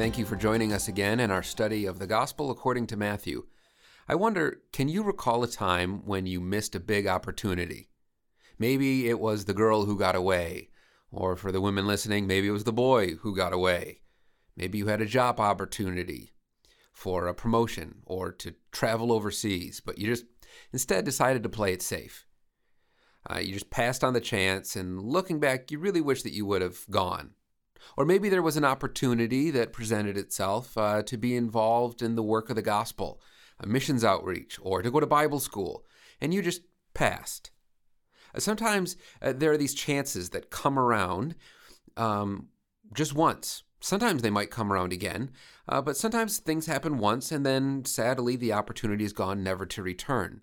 [0.00, 3.44] Thank you for joining us again in our study of the Gospel according to Matthew.
[4.08, 7.90] I wonder, can you recall a time when you missed a big opportunity?
[8.58, 10.70] Maybe it was the girl who got away,
[11.12, 14.00] or for the women listening, maybe it was the boy who got away.
[14.56, 16.32] Maybe you had a job opportunity
[16.94, 20.24] for a promotion or to travel overseas, but you just
[20.72, 22.26] instead decided to play it safe.
[23.30, 26.46] Uh, you just passed on the chance, and looking back, you really wish that you
[26.46, 27.32] would have gone.
[27.96, 32.22] Or maybe there was an opportunity that presented itself uh, to be involved in the
[32.22, 33.20] work of the gospel,
[33.58, 35.84] a missions outreach, or to go to Bible school,
[36.20, 36.62] and you just
[36.94, 37.50] passed.
[38.34, 41.34] Uh, sometimes uh, there are these chances that come around
[41.96, 42.48] um,
[42.92, 43.62] just once.
[43.80, 45.30] Sometimes they might come around again,
[45.68, 49.82] uh, but sometimes things happen once and then sadly the opportunity is gone never to
[49.82, 50.42] return.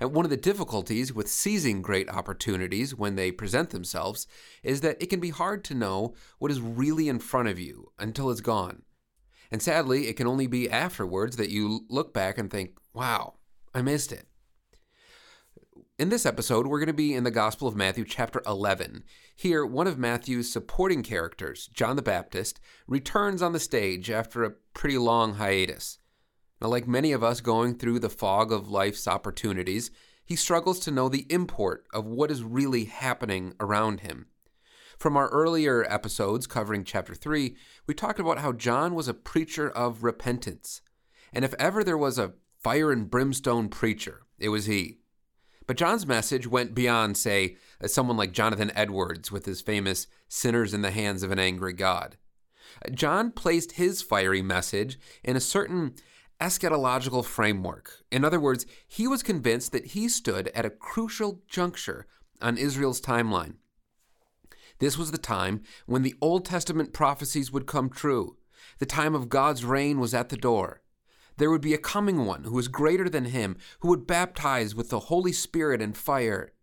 [0.00, 4.26] And one of the difficulties with seizing great opportunities when they present themselves
[4.62, 7.92] is that it can be hard to know what is really in front of you
[7.98, 8.82] until it's gone.
[9.50, 13.34] And sadly, it can only be afterwards that you look back and think, wow,
[13.74, 14.26] I missed it.
[15.98, 19.04] In this episode, we're going to be in the Gospel of Matthew, chapter 11.
[19.36, 24.52] Here, one of Matthew's supporting characters, John the Baptist, returns on the stage after a
[24.74, 25.98] pretty long hiatus.
[26.62, 29.90] Now, like many of us going through the fog of life's opportunities,
[30.24, 34.26] he struggles to know the import of what is really happening around him.
[34.96, 37.56] From our earlier episodes covering chapter 3,
[37.88, 40.82] we talked about how John was a preacher of repentance.
[41.32, 45.00] And if ever there was a fire and brimstone preacher, it was he.
[45.66, 50.72] But John's message went beyond, say, uh, someone like Jonathan Edwards with his famous Sinners
[50.72, 52.18] in the Hands of an Angry God.
[52.86, 55.94] Uh, John placed his fiery message in a certain
[56.42, 58.02] eschatological framework.
[58.10, 62.08] In other words, he was convinced that he stood at a crucial juncture
[62.40, 63.54] on Israel's timeline.
[64.80, 68.38] This was the time when the Old Testament prophecies would come true.
[68.80, 70.82] The time of God's reign was at the door.
[71.36, 74.90] There would be a coming one who was greater than him, who would baptize with
[74.90, 76.54] the Holy Spirit and fire.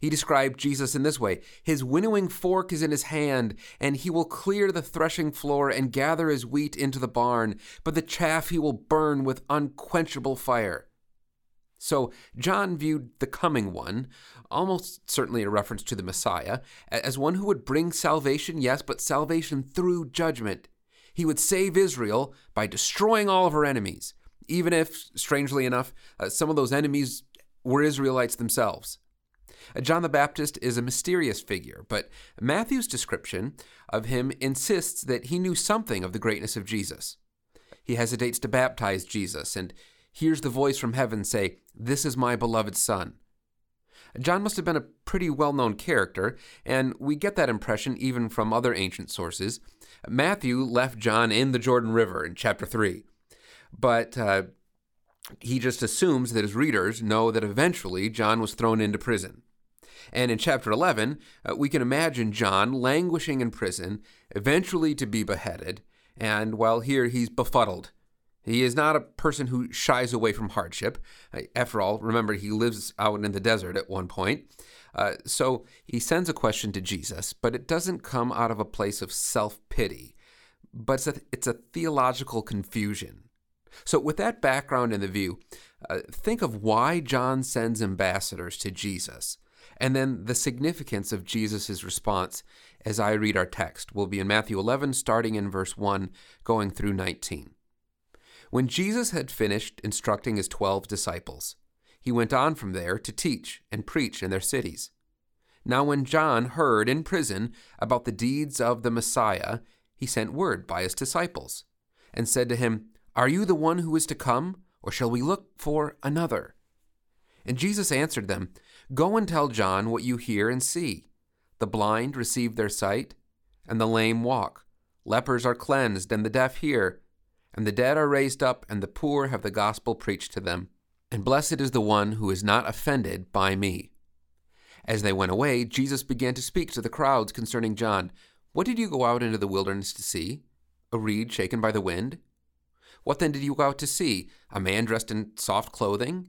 [0.00, 4.10] He described Jesus in this way His winnowing fork is in his hand, and he
[4.10, 8.48] will clear the threshing floor and gather his wheat into the barn, but the chaff
[8.48, 10.86] he will burn with unquenchable fire.
[11.82, 14.08] So, John viewed the coming one,
[14.50, 19.00] almost certainly a reference to the Messiah, as one who would bring salvation, yes, but
[19.00, 20.68] salvation through judgment.
[21.14, 24.12] He would save Israel by destroying all of her enemies,
[24.46, 27.22] even if, strangely enough, uh, some of those enemies
[27.64, 28.98] were Israelites themselves.
[29.80, 32.08] John the Baptist is a mysterious figure, but
[32.40, 33.54] Matthew's description
[33.88, 37.16] of him insists that he knew something of the greatness of Jesus.
[37.84, 39.72] He hesitates to baptize Jesus and
[40.12, 43.14] hears the voice from heaven say, This is my beloved Son.
[44.18, 48.28] John must have been a pretty well known character, and we get that impression even
[48.28, 49.60] from other ancient sources.
[50.08, 53.04] Matthew left John in the Jordan River in chapter 3,
[53.78, 54.42] but uh,
[55.38, 59.42] he just assumes that his readers know that eventually John was thrown into prison.
[60.12, 64.02] And in chapter 11, uh, we can imagine John languishing in prison,
[64.34, 65.82] eventually to be beheaded,
[66.16, 67.92] and while here he's befuddled.
[68.42, 70.98] He is not a person who shies away from hardship.
[71.32, 74.44] Uh, after all, remember, he lives out in the desert at one point.
[74.94, 78.64] Uh, so he sends a question to Jesus, but it doesn't come out of a
[78.64, 80.16] place of self pity,
[80.72, 83.24] but it's a, it's a theological confusion.
[83.84, 85.38] So, with that background in the view,
[85.88, 89.38] uh, think of why John sends ambassadors to Jesus
[89.80, 92.42] and then the significance of Jesus' response
[92.84, 96.10] as I read our text will be in Matthew 11, starting in verse 1,
[96.44, 97.50] going through 19.
[98.50, 101.56] When Jesus had finished instructing his twelve disciples,
[102.00, 104.90] he went on from there to teach and preach in their cities.
[105.64, 109.60] Now, when John heard in prison about the deeds of the Messiah,
[109.94, 111.64] he sent word by his disciples
[112.12, 115.22] and said to him, Are you the one who is to come, or shall we
[115.22, 116.54] look for another?
[117.44, 118.50] And Jesus answered them,
[118.92, 121.06] Go and tell John what you hear and see.
[121.58, 123.14] The blind receive their sight,
[123.66, 124.64] and the lame walk.
[125.04, 127.00] Lepers are cleansed, and the deaf hear.
[127.54, 130.68] And the dead are raised up, and the poor have the gospel preached to them.
[131.10, 133.90] And blessed is the one who is not offended by me.
[134.84, 138.12] As they went away, Jesus began to speak to the crowds concerning John.
[138.52, 140.42] What did you go out into the wilderness to see?
[140.92, 142.18] A reed shaken by the wind?
[143.04, 144.30] What then did you go out to see?
[144.50, 146.28] A man dressed in soft clothing?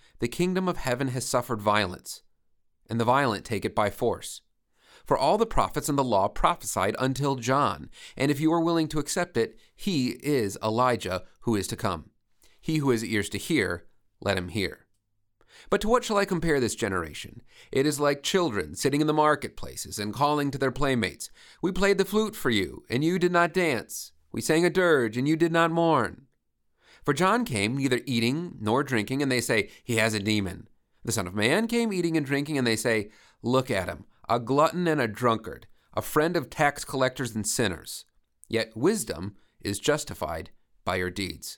[0.21, 2.21] the kingdom of heaven has suffered violence,
[2.87, 4.41] and the violent take it by force.
[5.03, 8.87] For all the prophets and the law prophesied until John, and if you are willing
[8.89, 12.11] to accept it, he is Elijah who is to come.
[12.61, 13.87] He who has ears to hear,
[14.21, 14.85] let him hear.
[15.71, 17.41] But to what shall I compare this generation?
[17.71, 21.31] It is like children sitting in the marketplaces and calling to their playmates,
[21.63, 24.11] We played the flute for you, and you did not dance.
[24.31, 26.27] We sang a dirge, and you did not mourn.
[27.03, 30.67] For John came neither eating nor drinking, and they say, He has a demon.
[31.03, 33.09] The Son of Man came eating and drinking, and they say,
[33.41, 35.65] Look at him, a glutton and a drunkard,
[35.95, 38.05] a friend of tax collectors and sinners.
[38.47, 40.51] Yet wisdom is justified
[40.85, 41.57] by your deeds.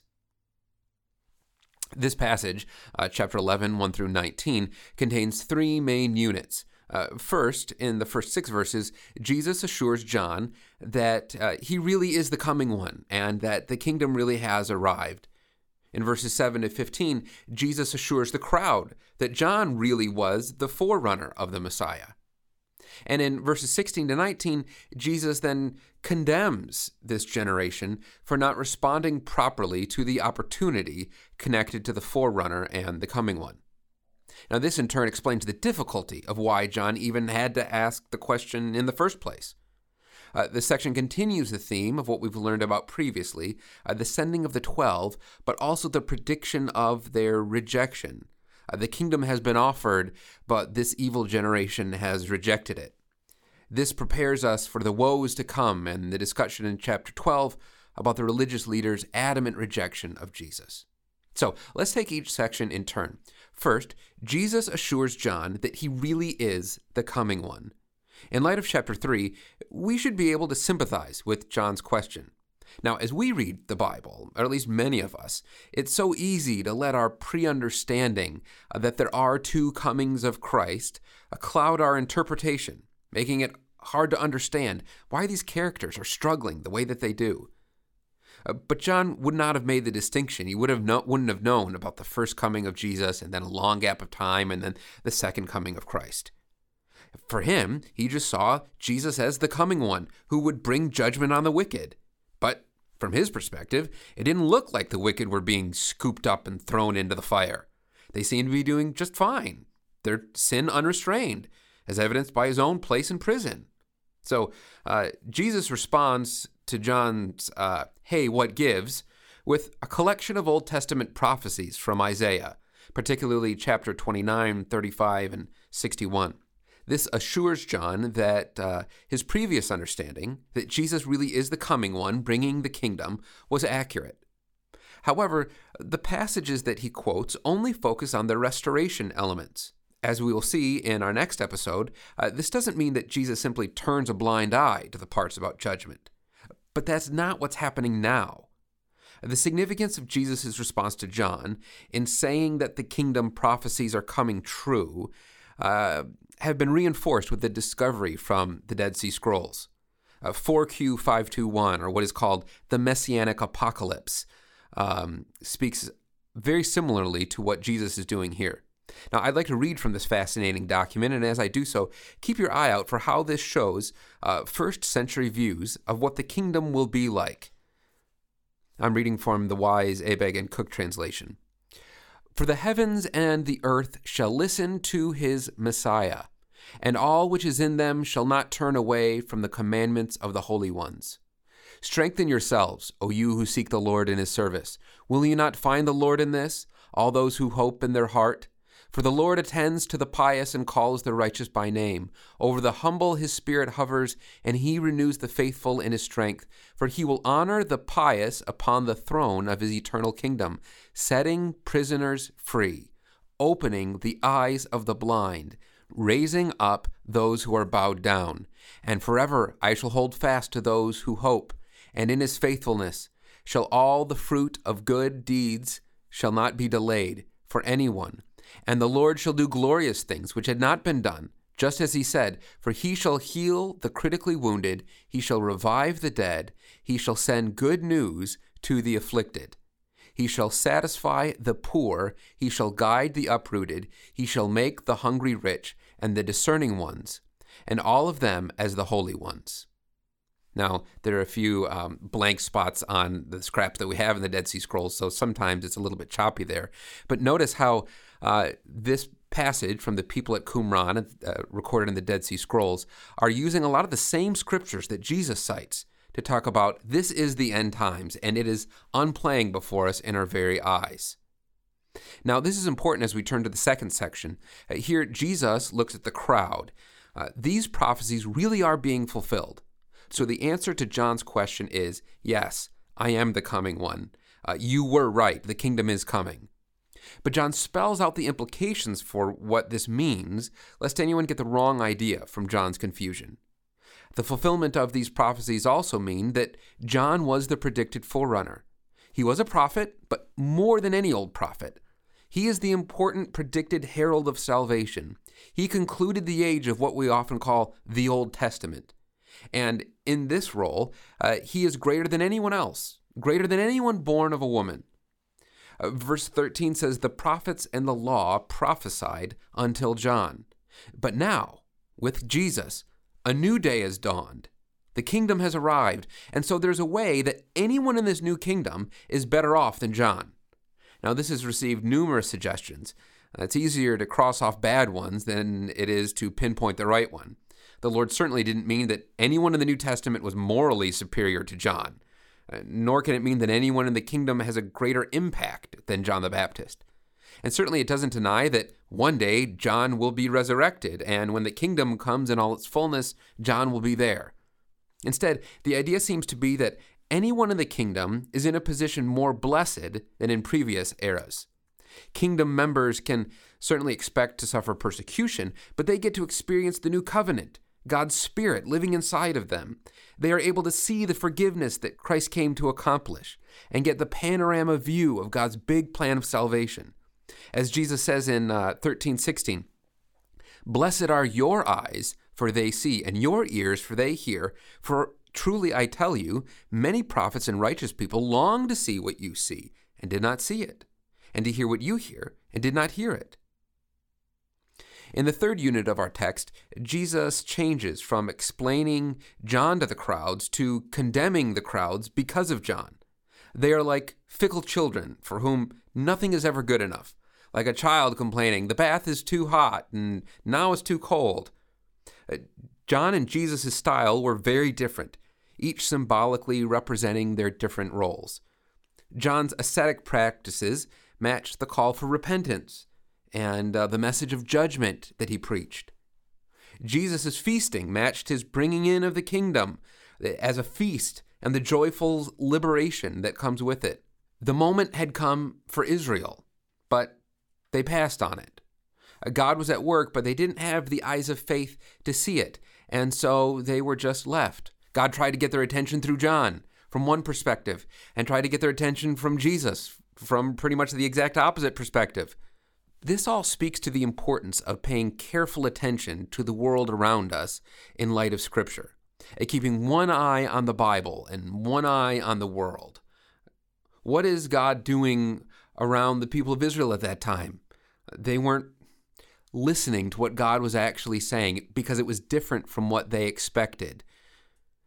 [1.96, 2.66] This passage,
[2.98, 6.64] uh, chapter 11, 1 through 19, contains three main units.
[6.90, 12.30] Uh, first, in the first six verses, Jesus assures John that uh, he really is
[12.30, 15.28] the coming one and that the kingdom really has arrived.
[15.94, 21.32] In verses 7 to 15, Jesus assures the crowd that John really was the forerunner
[21.36, 22.08] of the Messiah.
[23.06, 24.64] And in verses 16 to 19,
[24.96, 32.00] Jesus then condemns this generation for not responding properly to the opportunity connected to the
[32.00, 33.58] forerunner and the coming one.
[34.50, 38.18] Now, this in turn explains the difficulty of why John even had to ask the
[38.18, 39.54] question in the first place.
[40.34, 44.44] Uh, this section continues the theme of what we've learned about previously uh, the sending
[44.44, 48.26] of the twelve, but also the prediction of their rejection.
[48.72, 50.12] Uh, the kingdom has been offered,
[50.46, 52.94] but this evil generation has rejected it.
[53.70, 57.56] This prepares us for the woes to come and the discussion in chapter 12
[57.96, 60.86] about the religious leaders' adamant rejection of Jesus.
[61.34, 63.18] So let's take each section in turn.
[63.52, 67.72] First, Jesus assures John that he really is the coming one.
[68.30, 69.34] In light of chapter 3,
[69.70, 72.30] we should be able to sympathize with John's question.
[72.82, 76.62] Now, as we read the Bible, or at least many of us, it's so easy
[76.62, 78.42] to let our pre understanding
[78.74, 81.00] that there are two comings of Christ
[81.38, 82.82] cloud our interpretation,
[83.12, 87.50] making it hard to understand why these characters are struggling the way that they do.
[88.46, 90.46] Uh, but John would not have made the distinction.
[90.46, 93.42] He would have no, wouldn't have known about the first coming of Jesus and then
[93.42, 96.30] a long gap of time and then the second coming of Christ.
[97.28, 101.44] For him, he just saw Jesus as the coming one who would bring judgment on
[101.44, 101.96] the wicked.
[102.40, 102.66] But
[102.98, 106.96] from his perspective, it didn't look like the wicked were being scooped up and thrown
[106.96, 107.68] into the fire.
[108.12, 109.66] They seemed to be doing just fine,
[110.04, 111.48] their sin unrestrained,
[111.86, 113.66] as evidenced by his own place in prison.
[114.22, 114.52] So
[114.86, 119.04] uh, Jesus responds to John's, uh, hey, what gives,
[119.44, 122.56] with a collection of Old Testament prophecies from Isaiah,
[122.94, 126.34] particularly chapter 29, 35, and 61.
[126.86, 132.20] This assures John that uh, his previous understanding, that Jesus really is the coming one
[132.20, 134.18] bringing the kingdom, was accurate.
[135.02, 139.72] However, the passages that he quotes only focus on the restoration elements.
[140.02, 143.68] As we will see in our next episode, uh, this doesn't mean that Jesus simply
[143.68, 146.10] turns a blind eye to the parts about judgment.
[146.74, 148.48] But that's not what's happening now.
[149.22, 151.58] The significance of Jesus' response to John
[151.90, 155.10] in saying that the kingdom prophecies are coming true
[155.58, 156.04] uh,
[156.40, 159.68] have been reinforced with the discovery from the Dead Sea Scrolls.
[160.22, 164.26] Uh, 4Q521, or what is called the Messianic Apocalypse,
[164.76, 165.90] um, speaks
[166.34, 168.62] very similarly to what Jesus is doing here.
[169.12, 172.38] Now, I'd like to read from this fascinating document, and as I do so, keep
[172.38, 176.72] your eye out for how this shows uh, first century views of what the kingdom
[176.72, 177.52] will be like.
[178.78, 181.36] I'm reading from the Wise, Abegg, and Cook translation.
[182.34, 186.24] For the heavens and the earth shall listen to his Messiah,
[186.82, 190.42] and all which is in them shall not turn away from the commandments of the
[190.42, 191.20] holy ones.
[191.80, 194.78] Strengthen yourselves, O you who seek the Lord in his service.
[195.08, 198.48] Will you not find the Lord in this, all those who hope in their heart?
[198.94, 202.10] For the Lord attends to the pious and calls the righteous by name.
[202.38, 206.46] Over the humble his spirit hovers, and he renews the faithful in his strength.
[206.76, 210.60] For he will honor the pious upon the throne of his eternal kingdom,
[210.92, 212.92] setting prisoners free,
[213.40, 215.56] opening the eyes of the blind,
[215.88, 218.46] raising up those who are bowed down.
[218.84, 221.52] And forever I shall hold fast to those who hope,
[221.94, 223.08] and in his faithfulness
[223.44, 228.22] shall all the fruit of good deeds shall not be delayed for anyone.
[228.66, 232.02] And the Lord shall do glorious things which had not been done, just as he
[232.02, 237.16] said, For he shall heal the critically wounded, he shall revive the dead, he shall
[237.16, 239.56] send good news to the afflicted.
[240.14, 245.34] He shall satisfy the poor, he shall guide the uprooted, he shall make the hungry
[245.34, 247.20] rich, and the discerning ones,
[247.66, 249.66] and all of them as the holy ones.
[250.54, 254.22] Now, there are a few um, blank spots on the scraps that we have in
[254.22, 256.70] the Dead Sea Scrolls, so sometimes it's a little bit choppy there.
[257.08, 257.86] But notice how
[258.24, 262.86] uh, this passage from the people at Qumran, uh, recorded in the Dead Sea Scrolls,
[263.18, 267.10] are using a lot of the same scriptures that Jesus cites to talk about this
[267.10, 271.16] is the end times, and it is unplaying before us in our very eyes.
[272.24, 274.38] Now, this is important as we turn to the second section.
[274.70, 276.72] Uh, here, Jesus looks at the crowd.
[277.14, 279.62] Uh, these prophecies really are being fulfilled.
[280.10, 284.10] So, the answer to John's question is yes, I am the coming one.
[284.44, 286.48] Uh, you were right, the kingdom is coming.
[287.22, 291.80] But John spells out the implications for what this means, lest anyone get the wrong
[291.80, 293.38] idea from John's confusion.
[294.16, 298.64] The fulfillment of these prophecies also mean that John was the predicted forerunner.
[299.12, 301.80] He was a prophet, but more than any old prophet.
[302.28, 305.16] He is the important predicted herald of salvation.
[305.52, 308.92] He concluded the age of what we often call the Old Testament.
[309.52, 314.32] And in this role, uh, he is greater than anyone else, greater than anyone born
[314.32, 314.82] of a woman.
[315.80, 320.44] Uh, verse 13 says, The prophets and the law prophesied until John.
[320.98, 321.60] But now,
[321.96, 322.84] with Jesus,
[323.24, 324.48] a new day has dawned.
[324.94, 328.90] The kingdom has arrived, and so there's a way that anyone in this new kingdom
[329.08, 330.32] is better off than John.
[331.02, 332.94] Now, this has received numerous suggestions.
[333.38, 337.36] It's easier to cross off bad ones than it is to pinpoint the right one.
[337.80, 341.56] The Lord certainly didn't mean that anyone in the New Testament was morally superior to
[341.56, 342.03] John, uh,
[342.52, 346.04] Uh, nor can it mean that anyone in the kingdom has a greater impact than
[346.04, 346.84] John the Baptist.
[347.42, 351.50] And certainly it doesn't deny that one day John will be resurrected, and when the
[351.50, 354.34] kingdom comes in all its fullness, John will be there.
[355.04, 356.78] Instead, the idea seems to be that
[357.10, 361.46] anyone in the kingdom is in a position more blessed than in previous eras.
[362.12, 367.02] Kingdom members can certainly expect to suffer persecution, but they get to experience the new
[367.02, 369.78] covenant, God's Spirit living inside of them.
[370.18, 373.38] They are able to see the forgiveness that Christ came to accomplish
[373.70, 376.94] and get the panorama view of God's big plan of salvation.
[377.52, 379.64] As Jesus says in uh, 13, 16,
[380.66, 384.54] Blessed are your eyes, for they see, and your ears, for they hear.
[384.80, 389.34] For truly I tell you, many prophets and righteous people long to see what you
[389.34, 390.84] see, and did not see it,
[391.34, 393.36] and to hear what you hear, and did not hear it.
[395.14, 396.50] In the third unit of our text,
[396.82, 402.96] Jesus changes from explaining John to the crowds to condemning the crowds because of John.
[403.54, 407.14] They are like fickle children for whom nothing is ever good enough,
[407.52, 411.52] like a child complaining, the bath is too hot and now it's too cold.
[412.30, 412.38] Uh,
[412.88, 415.16] John and Jesus' style were very different,
[415.56, 418.40] each symbolically representing their different roles.
[419.16, 420.88] John's ascetic practices
[421.20, 422.88] matched the call for repentance
[423.34, 425.92] and uh, the message of judgment that he preached.
[426.82, 429.78] Jesus' feasting matched his bringing in of the kingdom
[430.24, 434.04] uh, as a feast and the joyful liberation that comes with it.
[434.40, 436.46] The moment had come for Israel,
[436.88, 437.18] but
[437.72, 438.60] they passed on it.
[439.26, 442.38] Uh, God was at work, but they didn't have the eyes of faith to see
[442.38, 444.70] it, and so they were just left.
[444.92, 446.62] God tried to get their attention through John
[446.94, 451.04] from one perspective, and tried to get their attention from Jesus from pretty much the
[451.04, 452.36] exact opposite perspective.
[453.06, 457.60] This all speaks to the importance of paying careful attention to the world around us
[457.96, 458.92] in light of Scripture,
[459.38, 463.02] at keeping one eye on the Bible and one eye on the world.
[464.04, 465.44] What is God doing
[465.78, 467.60] around the people of Israel at that time?
[468.18, 468.70] They weren't
[469.52, 474.02] listening to what God was actually saying because it was different from what they expected.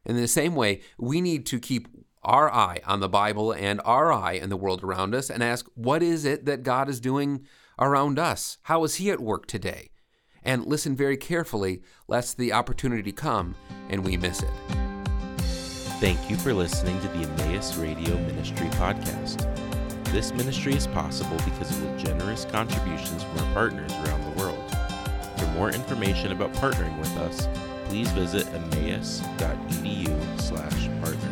[0.08, 1.88] In the same way, we need to keep
[2.24, 5.68] our eye on the Bible and our eye in the world around us and ask,
[5.76, 7.46] what is it that God is doing
[7.80, 8.58] around us?
[8.64, 9.90] How is He at work today?
[10.44, 13.56] And listen very carefully, lest the opportunity come
[13.90, 14.52] and we miss it.
[16.00, 19.44] Thank you for listening to the Emmaus Radio Ministry podcast.
[20.12, 24.76] This ministry is possible because of the generous contributions from our partners around the world.
[25.38, 27.48] For more information about partnering with us,
[27.86, 31.27] please visit emmaus.edu slash partner.